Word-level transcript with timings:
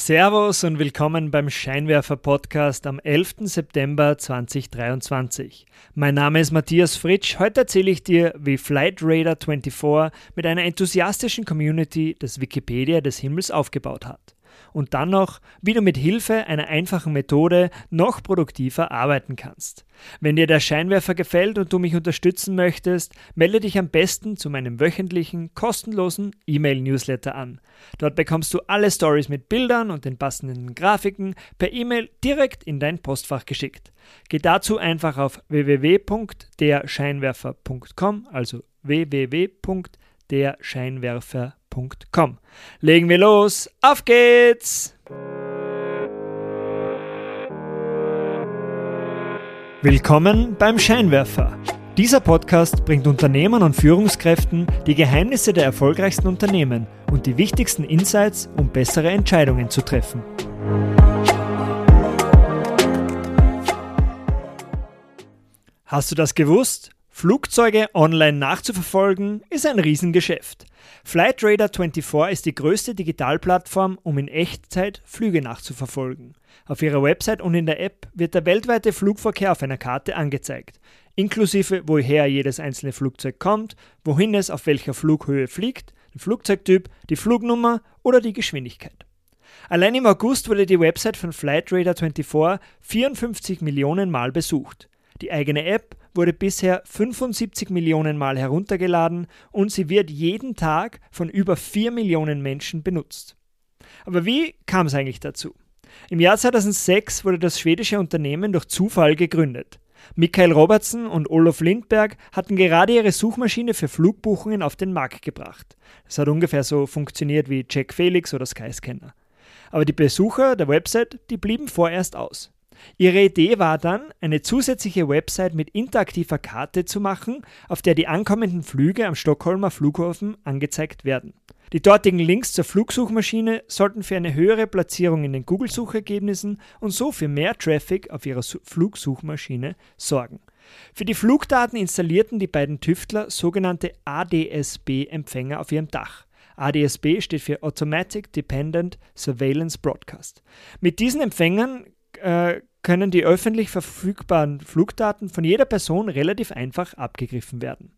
Servus 0.00 0.62
und 0.62 0.78
willkommen 0.78 1.32
beim 1.32 1.50
Scheinwerfer 1.50 2.16
Podcast 2.16 2.86
am 2.86 3.00
11. 3.00 3.34
September 3.40 4.16
2023. 4.16 5.66
Mein 5.96 6.14
Name 6.14 6.40
ist 6.40 6.52
Matthias 6.52 6.96
Fritsch. 6.96 7.40
Heute 7.40 7.62
erzähle 7.62 7.90
ich 7.90 8.04
dir, 8.04 8.32
wie 8.38 8.58
Flight 8.58 9.00
Radar 9.02 9.36
24 9.44 10.16
mit 10.36 10.46
einer 10.46 10.62
enthusiastischen 10.62 11.44
Community 11.44 12.14
das 12.16 12.40
Wikipedia 12.40 13.00
des 13.00 13.18
Himmels 13.18 13.50
aufgebaut 13.50 14.06
hat 14.06 14.37
und 14.72 14.94
dann 14.94 15.10
noch, 15.10 15.40
wie 15.62 15.74
du 15.74 15.80
mit 15.80 15.96
Hilfe 15.96 16.46
einer 16.46 16.68
einfachen 16.68 17.12
Methode 17.12 17.70
noch 17.90 18.22
produktiver 18.22 18.92
arbeiten 18.92 19.34
kannst. 19.36 19.84
Wenn 20.20 20.36
dir 20.36 20.46
der 20.46 20.60
Scheinwerfer 20.60 21.14
gefällt 21.14 21.58
und 21.58 21.72
du 21.72 21.78
mich 21.78 21.96
unterstützen 21.96 22.54
möchtest, 22.54 23.14
melde 23.34 23.60
dich 23.60 23.78
am 23.78 23.88
besten 23.88 24.36
zu 24.36 24.50
meinem 24.50 24.78
wöchentlichen 24.80 25.54
kostenlosen 25.54 26.36
E-Mail-Newsletter 26.46 27.34
an. 27.34 27.62
Dort 27.98 28.14
bekommst 28.14 28.52
du 28.54 28.60
alle 28.66 28.90
Stories 28.90 29.28
mit 29.28 29.48
Bildern 29.48 29.90
und 29.90 30.04
den 30.04 30.18
passenden 30.18 30.74
Grafiken 30.74 31.34
per 31.58 31.72
E-Mail 31.72 32.10
direkt 32.22 32.64
in 32.64 32.80
dein 32.80 32.98
Postfach 32.98 33.46
geschickt. 33.46 33.92
Geh 34.28 34.38
dazu 34.38 34.76
einfach 34.78 35.16
auf 35.18 35.42
www.derscheinwerfer.com, 35.48 38.28
also 38.30 38.62
www.derscheinwerfer.com 38.82 41.52
www.ftf.com. 41.74 42.38
Legen 42.80 43.08
wir 43.08 43.18
los, 43.18 43.70
auf 43.80 44.04
geht's! 44.04 44.94
Willkommen 49.82 50.56
beim 50.58 50.78
Scheinwerfer. 50.78 51.56
Dieser 51.96 52.20
Podcast 52.20 52.84
bringt 52.84 53.06
Unternehmern 53.06 53.62
und 53.62 53.74
Führungskräften 53.74 54.66
die 54.86 54.94
Geheimnisse 54.94 55.52
der 55.52 55.64
erfolgreichsten 55.64 56.26
Unternehmen 56.28 56.86
und 57.10 57.26
die 57.26 57.36
wichtigsten 57.36 57.84
Insights, 57.84 58.48
um 58.56 58.70
bessere 58.70 59.10
Entscheidungen 59.10 59.70
zu 59.70 59.82
treffen. 59.82 60.22
Hast 65.86 66.10
du 66.10 66.14
das 66.14 66.34
gewusst? 66.34 66.90
Flugzeuge 67.20 67.88
online 67.94 68.38
nachzuverfolgen 68.38 69.42
ist 69.50 69.66
ein 69.66 69.80
Riesengeschäft. 69.80 70.66
Flightradar 71.02 71.68
24 71.68 72.30
ist 72.30 72.46
die 72.46 72.54
größte 72.54 72.94
Digitalplattform, 72.94 73.98
um 74.04 74.18
in 74.18 74.28
Echtzeit 74.28 75.02
Flüge 75.04 75.42
nachzuverfolgen. 75.42 76.34
Auf 76.66 76.80
ihrer 76.80 77.02
Website 77.02 77.42
und 77.42 77.54
in 77.54 77.66
der 77.66 77.80
App 77.80 78.06
wird 78.14 78.36
der 78.36 78.46
weltweite 78.46 78.92
Flugverkehr 78.92 79.50
auf 79.50 79.64
einer 79.64 79.78
Karte 79.78 80.14
angezeigt, 80.14 80.78
inklusive 81.16 81.82
woher 81.86 82.28
jedes 82.28 82.60
einzelne 82.60 82.92
Flugzeug 82.92 83.40
kommt, 83.40 83.74
wohin 84.04 84.32
es 84.36 84.48
auf 84.48 84.66
welcher 84.66 84.94
Flughöhe 84.94 85.48
fliegt, 85.48 85.92
den 86.14 86.20
Flugzeugtyp, 86.20 86.88
die 87.10 87.16
Flugnummer 87.16 87.82
oder 88.04 88.20
die 88.20 88.32
Geschwindigkeit. 88.32 89.06
Allein 89.68 89.96
im 89.96 90.06
August 90.06 90.48
wurde 90.48 90.66
die 90.66 90.78
Website 90.78 91.16
von 91.16 91.32
Flightradar 91.32 91.96
24 91.96 92.60
54 92.80 93.60
Millionen 93.60 94.08
Mal 94.08 94.30
besucht. 94.30 94.88
Die 95.20 95.32
eigene 95.32 95.64
App 95.64 95.96
wurde 96.18 96.32
bisher 96.32 96.82
75 96.84 97.70
Millionen 97.70 98.18
Mal 98.18 98.36
heruntergeladen 98.36 99.28
und 99.52 99.70
sie 99.70 99.88
wird 99.88 100.10
jeden 100.10 100.56
Tag 100.56 100.98
von 101.12 101.28
über 101.28 101.56
4 101.56 101.92
Millionen 101.92 102.42
Menschen 102.42 102.82
benutzt. 102.82 103.36
Aber 104.04 104.24
wie 104.24 104.56
kam 104.66 104.88
es 104.88 104.94
eigentlich 104.94 105.20
dazu? 105.20 105.54
Im 106.10 106.18
Jahr 106.18 106.36
2006 106.36 107.24
wurde 107.24 107.38
das 107.38 107.60
schwedische 107.60 108.00
Unternehmen 108.00 108.52
durch 108.52 108.66
Zufall 108.66 109.14
gegründet. 109.14 109.78
Michael 110.16 110.50
Robertson 110.50 111.06
und 111.06 111.30
Olof 111.30 111.60
Lindberg 111.60 112.16
hatten 112.32 112.56
gerade 112.56 112.94
ihre 112.94 113.12
Suchmaschine 113.12 113.72
für 113.72 113.86
Flugbuchungen 113.86 114.62
auf 114.62 114.74
den 114.74 114.92
Markt 114.92 115.22
gebracht. 115.22 115.76
Das 116.04 116.18
hat 116.18 116.26
ungefähr 116.26 116.64
so 116.64 116.86
funktioniert 116.86 117.48
wie 117.48 117.64
Jack 117.70 117.94
Felix 117.94 118.34
oder 118.34 118.44
Skyscanner. 118.44 119.14
Aber 119.70 119.84
die 119.84 119.92
Besucher 119.92 120.56
der 120.56 120.66
Website, 120.66 121.20
die 121.30 121.36
blieben 121.36 121.68
vorerst 121.68 122.16
aus. 122.16 122.50
Ihre 122.96 123.22
Idee 123.22 123.58
war 123.58 123.78
dann, 123.78 124.12
eine 124.20 124.42
zusätzliche 124.42 125.08
Website 125.08 125.54
mit 125.54 125.70
interaktiver 125.70 126.38
Karte 126.38 126.84
zu 126.84 127.00
machen, 127.00 127.42
auf 127.68 127.82
der 127.82 127.94
die 127.94 128.06
ankommenden 128.06 128.62
Flüge 128.62 129.06
am 129.06 129.14
Stockholmer 129.14 129.70
Flughafen 129.70 130.36
angezeigt 130.44 131.04
werden. 131.04 131.34
Die 131.72 131.82
dortigen 131.82 132.18
Links 132.18 132.52
zur 132.54 132.64
Flugsuchmaschine 132.64 133.62
sollten 133.66 134.02
für 134.02 134.16
eine 134.16 134.32
höhere 134.32 134.66
Platzierung 134.66 135.24
in 135.24 135.34
den 135.34 135.44
Google-Suchergebnissen 135.44 136.60
und 136.80 136.90
so 136.92 137.12
für 137.12 137.28
mehr 137.28 137.54
Traffic 137.54 138.10
auf 138.10 138.24
ihrer 138.24 138.42
Flugsuchmaschine 138.42 139.76
sorgen. 139.98 140.40
Für 140.94 141.04
die 141.04 141.14
Flugdaten 141.14 141.78
installierten 141.78 142.38
die 142.38 142.46
beiden 142.46 142.80
Tüftler 142.80 143.30
sogenannte 143.30 143.92
ADSB-Empfänger 144.06 145.60
auf 145.60 145.70
ihrem 145.72 145.88
Dach. 145.88 146.26
ADSB 146.56 147.20
steht 147.20 147.42
für 147.42 147.62
Automatic 147.62 148.32
Dependent 148.32 148.98
Surveillance 149.14 149.78
Broadcast. 149.78 150.42
Mit 150.80 150.98
diesen 150.98 151.20
Empfängern 151.20 151.84
äh, 152.22 152.62
können 152.82 153.10
die 153.10 153.24
öffentlich 153.24 153.70
verfügbaren 153.70 154.60
Flugdaten 154.60 155.28
von 155.28 155.44
jeder 155.44 155.64
Person 155.64 156.08
relativ 156.08 156.52
einfach 156.52 156.94
abgegriffen 156.94 157.60
werden. 157.60 157.92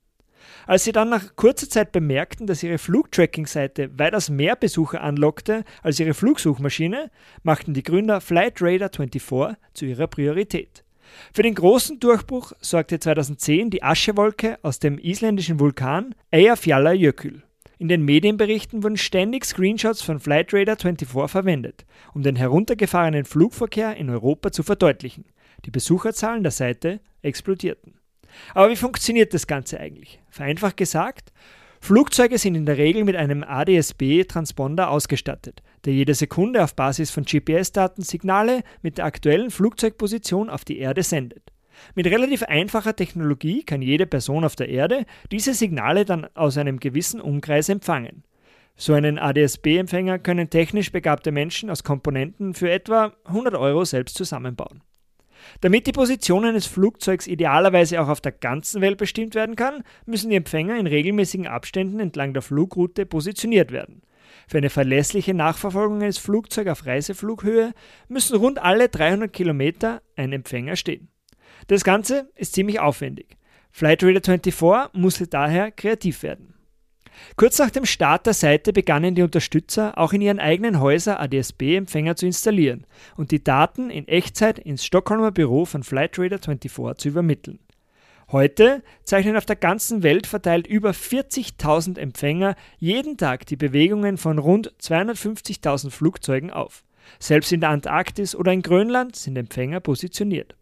Als 0.67 0.85
sie 0.85 0.93
dann 0.93 1.11
nach 1.11 1.37
kurzer 1.37 1.69
Zeit 1.69 1.93
bemerkten, 1.93 2.47
dass 2.47 2.63
ihre 2.63 2.79
Flugtracking-Seite 2.79 3.99
weitaus 3.99 4.31
mehr 4.31 4.57
Besucher 4.57 5.03
anlockte 5.03 5.65
als 5.83 6.01
ihre 6.01 6.15
Flugsuchmaschine, 6.15 7.11
machten 7.43 7.75
die 7.75 7.83
Gründer 7.83 8.21
Flightradar 8.21 8.91
24 8.95 9.57
zu 9.75 9.85
ihrer 9.85 10.07
Priorität. 10.07 10.85
Für 11.33 11.43
den 11.43 11.55
großen 11.55 11.99
Durchbruch 12.01 12.53
sorgte 12.61 13.01
2010 13.01 13.71
die 13.71 13.83
Aschewolke 13.83 14.59
aus 14.63 14.79
dem 14.79 14.99
isländischen 14.99 15.59
Vulkan 15.59 16.15
Eyjafjallajökull. 16.31 17.43
In 17.81 17.89
den 17.89 18.05
Medienberichten 18.05 18.83
wurden 18.83 18.99
ständig 18.99 19.47
Screenshots 19.47 20.03
von 20.03 20.21
Flightradar 20.21 20.77
24 20.77 21.31
verwendet, 21.31 21.87
um 22.13 22.23
den 22.23 22.37
heruntergefahrenen 22.37 23.25
Flugverkehr 23.25 23.97
in 23.97 24.11
Europa 24.11 24.53
zu 24.53 24.63
verdeutlichen. 24.63 25.25
Die 25.65 25.71
Besucherzahlen 25.71 26.43
der 26.43 26.53
Seite 26.53 27.01
explodierten. 27.23 27.95
Aber 28.53 28.69
wie 28.71 28.77
funktioniert 28.77 29.33
das 29.33 29.47
Ganze 29.47 29.81
eigentlich? 29.81 30.21
Vereinfacht 30.29 30.77
gesagt, 30.77 31.33
Flugzeuge 31.81 32.37
sind 32.37 32.55
in 32.55 32.67
der 32.67 32.77
Regel 32.77 33.03
mit 33.05 33.17
einem 33.17 33.43
ADS-B-Transponder 33.43 34.91
ausgestattet, 34.91 35.63
der 35.87 35.95
jede 35.95 36.13
Sekunde 36.13 36.63
auf 36.63 36.77
Basis 36.77 37.11
von 37.11 37.25
GPS-Daten 37.25 38.03
Signale 38.03 38.63
mit 38.83 38.99
der 38.99 39.07
aktuellen 39.07 39.51
Flugzeugposition 39.51 40.51
auf 40.51 40.67
die 40.67 40.81
Erde 40.81 41.03
sendet. 41.03 41.51
Mit 41.95 42.07
relativ 42.07 42.43
einfacher 42.45 42.97
Technologie 42.97 43.63
kann 43.63 43.83
jede 43.83 44.07
Person 44.07 44.45
auf 44.45 44.57
der 44.57 44.69
Erde 44.69 45.05
diese 45.31 45.55
Signale 45.55 46.05
dann 46.05 46.27
aus 46.35 46.59
einem 46.59 46.81
gewissen 46.81 47.21
Umkreis 47.21 47.69
empfangen. 47.69 48.25
So 48.77 48.95
einen 48.95 49.19
ADS-B-Empfänger 49.19 50.19
können 50.19 50.49
technisch 50.49 50.91
begabte 50.91 51.33
Menschen 51.33 51.69
aus 51.69 51.85
Komponenten 51.85 52.55
für 52.55 52.71
etwa 52.71 53.13
100 53.27 53.55
Euro 53.55 53.85
selbst 53.85 54.17
zusammenbauen. 54.17 54.83
Damit 55.61 55.87
die 55.87 55.93
Position 55.93 56.45
eines 56.45 56.67
Flugzeugs 56.67 57.27
idealerweise 57.27 58.01
auch 58.01 58.09
auf 58.09 58.21
der 58.21 58.33
ganzen 58.33 58.81
Welt 58.81 58.99
bestimmt 58.99 59.35
werden 59.35 59.57
kann, 59.57 59.85
müssen 60.07 60.31
die 60.31 60.37
Empfänger 60.37 60.79
in 60.79 60.87
regelmäßigen 60.87 61.47
Abständen 61.47 62.01
entlang 62.01 62.33
der 62.33 62.43
Flugroute 62.43 63.07
positioniert 63.07 63.73
werden. 63.73 64.03
Für 64.49 64.59
eine 64.59 64.71
verlässliche 64.71 65.35
Nachverfolgung 65.35 66.03
eines 66.03 66.19
Flugzeugs 66.19 66.71
auf 66.71 66.87
Reiseflughöhe 66.87 67.73
müssen 68.09 68.37
rund 68.37 68.61
alle 68.61 68.89
300 68.89 69.33
Kilometer 69.33 70.03
ein 70.17 70.33
Empfänger 70.33 70.77
stehen. 70.77 71.09
Das 71.67 71.85
Ganze 71.85 72.31
ist 72.35 72.55
ziemlich 72.55 72.81
aufwendig. 72.81 73.37
Flightradar 73.71 74.23
24 74.23 75.01
musste 75.01 75.27
daher 75.27 75.71
kreativ 75.71 76.23
werden. 76.23 76.55
Kurz 77.37 77.59
nach 77.59 77.71
dem 77.71 77.85
Start 77.85 78.27
der 78.27 78.35
Seite 78.35 78.73
begannen 78.73 79.15
die 79.15 79.23
Unterstützer 79.23 79.97
auch 79.99 80.13
in 80.13 80.21
ihren 80.21 80.39
eigenen 80.39 80.81
Häusern 80.81 81.19
ADS-B-Empfänger 81.19 82.17
zu 82.17 82.27
installieren 82.27 82.87
und 83.17 83.31
die 83.31 83.45
Daten 83.45 83.91
in 83.91 84.09
Echtzeit 84.09 84.59
ins 84.59 84.85
Stockholmer 84.85 85.31
Büro 85.31 85.65
von 85.65 85.83
Flightradar 85.83 86.39
24 86.39 86.97
zu 86.97 87.09
übermitteln. 87.09 87.59
Heute 88.33 88.85
zeichnen 89.03 89.37
auf 89.37 89.45
der 89.45 89.57
ganzen 89.57 90.05
Welt 90.05 90.27
verteilt 90.27 90.67
über 90.67 90.91
40.000 90.91 91.99
Empfänger 91.99 92.55
jeden 92.79 93.17
Tag 93.17 93.47
die 93.47 93.57
Bewegungen 93.57 94.19
von 94.19 94.39
rund 94.39 94.73
250.000 94.81 95.91
Flugzeugen 95.91 96.51
auf. 96.51 96.85
Selbst 97.19 97.51
in 97.51 97.61
der 97.61 97.71
Antarktis 97.71 98.37
oder 98.37 98.53
in 98.53 98.63
Grönland 98.63 99.17
sind 99.17 99.37
Empfänger 99.37 99.81
positioniert. 99.81 100.55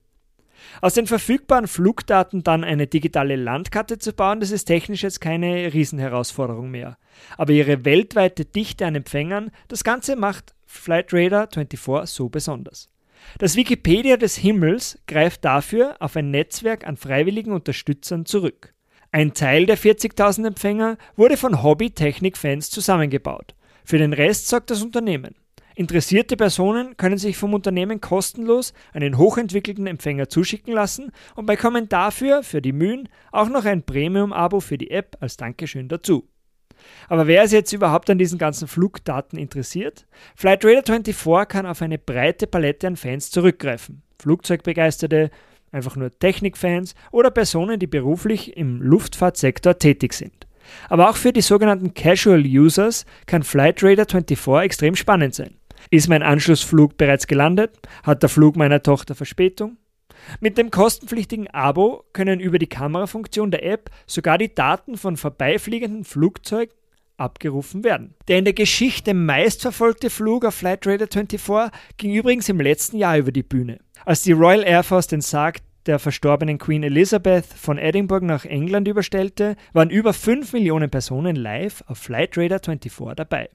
Aus 0.81 0.95
den 0.95 1.07
verfügbaren 1.07 1.67
Flugdaten 1.67 2.43
dann 2.43 2.65
eine 2.65 2.87
digitale 2.87 3.37
Landkarte 3.37 3.99
zu 3.99 4.13
bauen, 4.13 4.41
das 4.41 4.51
ist 4.51 4.65
technisch 4.65 5.03
jetzt 5.03 5.21
keine 5.21 5.73
Riesenherausforderung 5.73 6.71
mehr. 6.71 6.99
Aber 7.37 7.53
ihre 7.53 7.85
weltweite 7.85 8.45
Dichte 8.45 8.87
an 8.87 8.95
Empfängern, 8.95 9.51
das 9.69 9.85
Ganze 9.85 10.17
macht 10.17 10.55
Flightradar 10.67 11.49
24 11.53 12.09
so 12.13 12.29
besonders. 12.29 12.91
Das 13.39 13.57
Wikipedia 13.57 14.17
des 14.17 14.37
Himmels 14.37 14.99
greift 15.07 15.45
dafür 15.45 15.97
auf 16.01 16.17
ein 16.17 16.31
Netzwerk 16.31 16.87
an 16.87 16.97
freiwilligen 16.97 17.53
Unterstützern 17.53 18.27
zurück. 18.27 18.75
Ein 19.11 19.35
Teil 19.35 19.67
der 19.67 19.79
40.000 19.79 20.47
Empfänger 20.49 20.99
wurde 21.17 21.37
von 21.37 21.63
Hobby-Technik-Fans 21.63 22.71
zusammengebaut. 22.71 23.55
Für 23.85 23.99
den 23.99 24.13
Rest 24.13 24.49
sorgt 24.49 24.71
das 24.71 24.83
Unternehmen. 24.83 25.35
Interessierte 25.79 26.37
Personen 26.37 26.97
können 26.97 27.19
sich 27.19 27.37
vom 27.37 27.55
Unternehmen 27.55 28.01
kostenlos 28.01 28.73
einen 28.93 29.17
hochentwickelten 29.17 29.87
Empfänger 29.87 30.29
zuschicken 30.29 30.75
lassen 30.75 31.13
und 31.37 31.47
bekommen 31.47 31.89
dafür 31.89 32.43
für 32.43 32.61
die 32.61 32.73
Mühen 32.73 33.09
auch 33.31 33.49
noch 33.49 33.65
ein 33.65 33.85
Premium-Abo 33.85 34.59
für 34.59 34.77
die 34.77 34.91
App 34.91 35.17
als 35.21 35.37
Dankeschön 35.37 35.87
dazu. 35.87 36.29
Aber 37.07 37.29
wer 37.29 37.45
ist 37.45 37.53
jetzt 37.53 37.73
überhaupt 37.73 38.11
an 38.11 38.19
diesen 38.19 38.41
ganzen 38.41 38.67
Flugdaten 38.67 39.39
interessiert? 39.39 40.09
Flightradar 40.35 40.83
24 40.85 41.49
kann 41.49 41.65
auf 41.65 41.81
eine 41.81 41.99
breite 41.99 42.49
Palette 42.49 42.89
an 42.89 42.97
Fans 42.97 43.31
zurückgreifen. 43.31 44.03
Flugzeugbegeisterte, 44.21 45.31
einfach 45.71 45.95
nur 45.95 46.11
Technikfans 46.11 46.97
oder 47.13 47.31
Personen, 47.31 47.79
die 47.79 47.87
beruflich 47.87 48.57
im 48.57 48.83
Luftfahrtsektor 48.83 49.79
tätig 49.79 50.15
sind. 50.15 50.49
Aber 50.89 51.09
auch 51.09 51.17
für 51.17 51.33
die 51.33 51.41
sogenannten 51.41 51.95
Casual 51.95 52.45
Users 52.45 53.07
kann 53.27 53.45
Flightradar 53.45 54.07
24 54.09 54.65
extrem 54.65 54.97
spannend 54.97 55.37
sein. 55.37 55.58
Ist 55.91 56.09
mein 56.09 56.23
Anschlussflug 56.23 56.97
bereits 56.97 57.27
gelandet? 57.27 57.79
Hat 58.03 58.23
der 58.23 58.29
Flug 58.29 58.57
meiner 58.57 58.83
Tochter 58.83 59.15
Verspätung? 59.15 59.79
Mit 60.41 60.59
dem 60.59 60.71
kostenpflichtigen 60.71 61.49
Abo 61.49 62.05
können 62.13 62.41
über 62.41 62.59
die 62.59 62.67
Kamerafunktion 62.67 63.51
der 63.51 63.65
App 63.65 63.91
sogar 64.07 64.37
die 64.37 64.55
Daten 64.55 64.97
von 64.97 65.17
vorbeifliegenden 65.17 66.05
Flugzeugen 66.05 66.75
abgerufen 67.17 67.85
werden. 67.85 68.15
Der 68.29 68.39
in 68.39 68.45
der 68.45 68.55
Geschichte 68.55 69.15
meistverfolgte 69.15 70.11
Flug 70.11 70.45
auf 70.45 70.55
Flightradar 70.55 71.09
24 71.11 71.73
ging 71.97 72.15
übrigens 72.15 72.49
im 72.49 72.61
letzten 72.61 72.97
Jahr 72.97 73.19
über 73.19 73.33
die 73.33 73.43
Bühne. 73.43 73.79
Als 74.05 74.23
die 74.23 74.33
Royal 74.33 74.63
Air 74.63 74.83
Force 74.83 75.09
den 75.09 75.21
Sarg 75.21 75.59
der 75.87 75.99
verstorbenen 75.99 76.59
Queen 76.59 76.83
Elizabeth 76.83 77.47
von 77.47 77.79
Edinburgh 77.79 78.27
nach 78.27 78.45
England 78.45 78.87
überstellte, 78.89 79.57
waren 79.73 79.91
über 79.91 80.13
5 80.13 80.53
Millionen 80.53 80.91
Personen 80.91 81.35
live 81.35 81.83
auf 81.87 81.99
Flightradar 81.99 82.61
24 82.63 82.93
dabei. 83.17 83.49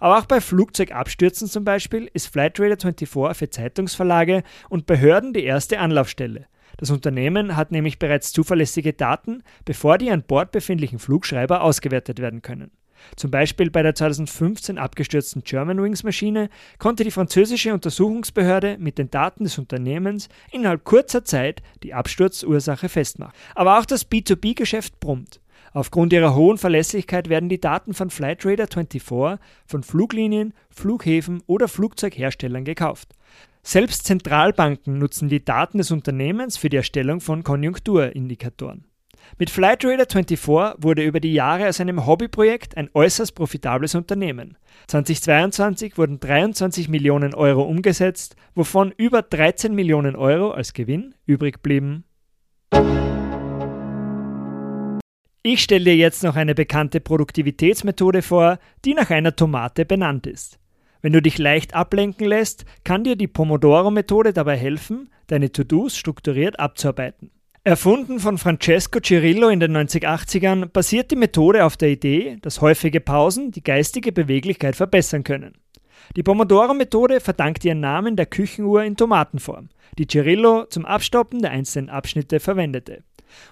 Aber 0.00 0.18
auch 0.18 0.26
bei 0.26 0.40
Flugzeugabstürzen 0.40 1.48
zum 1.48 1.64
Beispiel 1.64 2.10
ist 2.12 2.26
Flightradar 2.28 2.78
24 2.78 3.08
für 3.36 3.50
Zeitungsverlage 3.50 4.42
und 4.68 4.86
Behörden 4.86 5.32
die 5.32 5.44
erste 5.44 5.78
Anlaufstelle. 5.78 6.46
Das 6.78 6.90
Unternehmen 6.90 7.56
hat 7.56 7.72
nämlich 7.72 7.98
bereits 7.98 8.32
zuverlässige 8.32 8.92
Daten, 8.92 9.42
bevor 9.64 9.98
die 9.98 10.10
an 10.10 10.22
Bord 10.22 10.52
befindlichen 10.52 10.98
Flugschreiber 10.98 11.62
ausgewertet 11.62 12.20
werden 12.20 12.42
können. 12.42 12.70
Zum 13.14 13.30
Beispiel 13.30 13.70
bei 13.70 13.82
der 13.82 13.94
2015 13.94 14.78
abgestürzten 14.78 15.42
Germanwings-Maschine 15.44 16.48
konnte 16.78 17.04
die 17.04 17.10
französische 17.10 17.72
Untersuchungsbehörde 17.72 18.78
mit 18.78 18.98
den 18.98 19.10
Daten 19.10 19.44
des 19.44 19.58
Unternehmens 19.58 20.28
innerhalb 20.50 20.84
kurzer 20.84 21.24
Zeit 21.24 21.62
die 21.82 21.94
Absturzursache 21.94 22.88
festmachen. 22.88 23.34
Aber 23.54 23.78
auch 23.78 23.86
das 23.86 24.10
B2B-Geschäft 24.10 24.98
brummt. 24.98 25.40
Aufgrund 25.76 26.14
ihrer 26.14 26.34
hohen 26.34 26.56
Verlässlichkeit 26.56 27.28
werden 27.28 27.50
die 27.50 27.60
Daten 27.60 27.92
von 27.92 28.08
Flightradar 28.08 28.66
24 28.66 29.02
von 29.02 29.82
Fluglinien, 29.82 30.54
Flughäfen 30.70 31.42
oder 31.46 31.68
Flugzeugherstellern 31.68 32.64
gekauft. 32.64 33.10
Selbst 33.62 34.06
Zentralbanken 34.06 34.98
nutzen 34.98 35.28
die 35.28 35.44
Daten 35.44 35.76
des 35.76 35.90
Unternehmens 35.90 36.56
für 36.56 36.70
die 36.70 36.78
Erstellung 36.78 37.20
von 37.20 37.42
Konjunkturindikatoren. 37.42 38.86
Mit 39.38 39.50
Flightradar 39.50 40.06
24 40.08 40.48
wurde 40.48 41.02
über 41.04 41.20
die 41.20 41.34
Jahre 41.34 41.68
aus 41.68 41.78
einem 41.78 42.06
Hobbyprojekt 42.06 42.78
ein 42.78 42.88
äußerst 42.94 43.34
profitables 43.34 43.94
Unternehmen. 43.94 44.56
2022 44.86 45.98
wurden 45.98 46.20
23 46.20 46.88
Millionen 46.88 47.34
Euro 47.34 47.64
umgesetzt, 47.64 48.34
wovon 48.54 48.94
über 48.96 49.20
13 49.20 49.74
Millionen 49.74 50.16
Euro 50.16 50.52
als 50.52 50.72
Gewinn 50.72 51.14
übrig 51.26 51.60
blieben. 51.60 52.04
Ich 55.48 55.62
stelle 55.62 55.84
dir 55.84 55.94
jetzt 55.94 56.24
noch 56.24 56.34
eine 56.34 56.56
bekannte 56.56 56.98
Produktivitätsmethode 56.98 58.22
vor, 58.22 58.58
die 58.84 58.94
nach 58.94 59.10
einer 59.10 59.36
Tomate 59.36 59.84
benannt 59.84 60.26
ist. 60.26 60.58
Wenn 61.02 61.12
du 61.12 61.22
dich 61.22 61.38
leicht 61.38 61.72
ablenken 61.72 62.26
lässt, 62.26 62.64
kann 62.82 63.04
dir 63.04 63.14
die 63.14 63.28
Pomodoro-Methode 63.28 64.32
dabei 64.32 64.56
helfen, 64.56 65.08
deine 65.28 65.52
To-Dos 65.52 65.96
strukturiert 65.96 66.58
abzuarbeiten. 66.58 67.30
Erfunden 67.62 68.18
von 68.18 68.38
Francesco 68.38 68.98
Cirillo 68.98 69.48
in 69.48 69.60
den 69.60 69.76
1980ern, 69.76 70.66
basiert 70.66 71.12
die 71.12 71.16
Methode 71.16 71.64
auf 71.64 71.76
der 71.76 71.90
Idee, 71.90 72.38
dass 72.42 72.60
häufige 72.60 73.00
Pausen 73.00 73.52
die 73.52 73.62
geistige 73.62 74.10
Beweglichkeit 74.10 74.74
verbessern 74.74 75.22
können. 75.22 75.52
Die 76.16 76.24
Pomodoro-Methode 76.24 77.20
verdankt 77.20 77.64
ihren 77.64 77.78
Namen 77.78 78.16
der 78.16 78.26
Küchenuhr 78.26 78.82
in 78.82 78.96
Tomatenform, 78.96 79.68
die 79.96 80.08
Cirillo 80.08 80.64
zum 80.64 80.84
Abstoppen 80.84 81.40
der 81.40 81.52
einzelnen 81.52 81.88
Abschnitte 81.88 82.40
verwendete. 82.40 83.04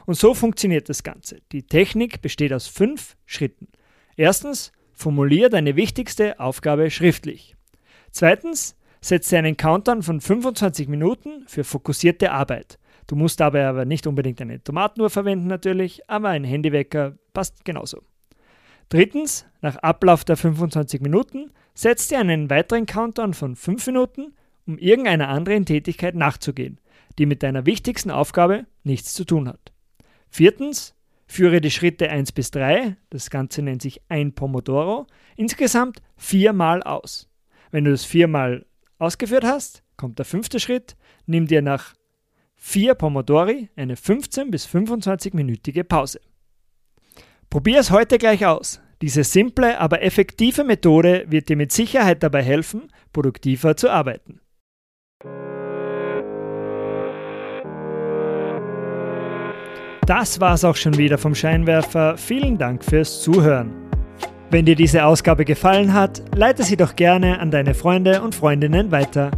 Und 0.07 0.15
so 0.15 0.35
funktioniert 0.35 0.89
das 0.89 1.03
Ganze. 1.03 1.41
Die 1.53 1.63
Technik 1.63 2.23
besteht 2.23 2.53
aus 2.53 2.67
fünf 2.67 3.17
Schritten. 3.27 3.69
Erstens, 4.17 4.73
formulier 4.93 5.51
deine 5.51 5.77
wichtigste 5.77 6.39
Aufgabe 6.41 6.91
schriftlich. 6.91 7.57
Zweitens, 8.11 8.77
setze 9.01 9.37
einen 9.37 9.57
Countdown 9.57 10.03
von 10.03 10.21
25 10.21 10.89
Minuten 10.89 11.45
für 11.47 11.65
fokussierte 11.65 12.33
Arbeit. 12.33 12.79
Du 13.07 13.17
musst 13.17 13.41
dabei 13.41 13.67
aber 13.67 13.85
nicht 13.85 14.07
unbedingt 14.07 14.41
eine 14.41 14.63
Tomatenuhr 14.63 15.11
verwenden 15.11 15.47
natürlich, 15.47 16.09
aber 16.09 16.31
ein 16.31 16.45
Handywecker 16.45 17.19
passt 17.35 17.65
genauso. 17.65 18.03
Drittens, 18.89 19.47
nach 19.61 19.77
Ablauf 19.77 20.25
der 20.25 20.37
25 20.37 21.01
Minuten, 21.01 21.51
setz 21.75 22.09
dir 22.09 22.19
einen 22.19 22.49
weiteren 22.51 22.87
Countdown 22.87 23.35
von 23.35 23.57
5 23.57 23.87
Minuten, 23.89 24.35
um 24.67 24.79
irgendeiner 24.79 25.29
anderen 25.29 25.67
Tätigkeit 25.67 26.15
nachzugehen, 26.15 26.81
die 27.19 27.27
mit 27.27 27.43
deiner 27.43 27.67
wichtigsten 27.67 28.11
Aufgabe 28.11 28.67
nichts 28.83 29.15
zu 29.15 29.25
tun 29.25 29.49
hat. 29.49 29.73
Viertens, 30.29 30.95
führe 31.27 31.61
die 31.61 31.71
Schritte 31.71 32.11
1 32.11 32.33
bis 32.33 32.51
3, 32.51 32.97
das 33.11 33.31
Ganze 33.31 33.63
nennt 33.63 33.83
sich 33.83 34.03
ein 34.09 34.35
Pomodoro, 34.35 35.07
insgesamt 35.37 36.03
viermal 36.17 36.83
aus. 36.83 37.29
Wenn 37.71 37.85
du 37.85 37.91
das 37.91 38.05
viermal 38.05 38.67
ausgeführt 38.99 39.45
hast, 39.45 39.83
kommt 39.97 40.19
der 40.19 40.27
fünfte 40.27 40.61
Schritt, 40.61 40.97
nimm 41.27 41.47
dir 41.47 41.63
nach 41.63 41.95
vier 42.57 42.95
Pomodori 42.95 43.69
eine 43.77 43.97
15 43.97 44.51
bis 44.51 44.67
25-minütige 44.67 45.85
Pause. 45.85 46.21
Probier 47.51 47.81
es 47.81 47.91
heute 47.91 48.19
gleich 48.19 48.47
aus. 48.47 48.81
Diese 49.03 49.23
simple, 49.23 49.79
aber 49.79 50.03
effektive 50.03 50.65
Methode 50.65 51.27
wird 51.29 51.49
dir 51.49 51.57
mit 51.57 51.73
Sicherheit 51.73 52.23
dabei 52.23 52.43
helfen, 52.43 52.91
produktiver 53.13 53.77
zu 53.77 53.91
arbeiten. 53.91 54.41
Das 60.07 60.41
war's 60.41 60.65
auch 60.65 60.77
schon 60.77 60.97
wieder 60.99 61.19
vom 61.19 61.35
Scheinwerfer. 61.35 62.17
Vielen 62.17 62.57
Dank 62.59 62.85
fürs 62.85 63.23
Zuhören. 63.23 63.73
Wenn 64.51 64.67
dir 64.67 64.77
diese 64.77 65.05
Ausgabe 65.05 65.45
gefallen 65.45 65.93
hat, 65.95 66.23
leite 66.37 66.63
sie 66.63 66.77
doch 66.77 66.95
gerne 66.95 67.41
an 67.41 67.51
deine 67.51 67.75
Freunde 67.75 68.23
und 68.23 68.33
Freundinnen 68.35 68.93
weiter. 68.93 69.31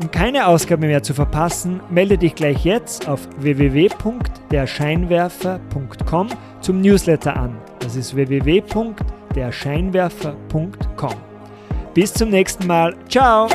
Um 0.00 0.10
keine 0.10 0.46
Ausgabe 0.46 0.86
mehr 0.86 1.02
zu 1.02 1.12
verpassen, 1.14 1.80
melde 1.90 2.16
dich 2.18 2.34
gleich 2.34 2.64
jetzt 2.64 3.08
auf 3.08 3.26
www.derscheinwerfer.com 3.38 6.28
zum 6.60 6.80
Newsletter 6.80 7.36
an. 7.36 7.56
Das 7.78 7.94
ist 7.96 8.14
www.derscheinwerfer.com. 8.14 11.14
Bis 11.94 12.14
zum 12.14 12.30
nächsten 12.30 12.66
Mal. 12.66 12.94
Ciao! 13.08 13.48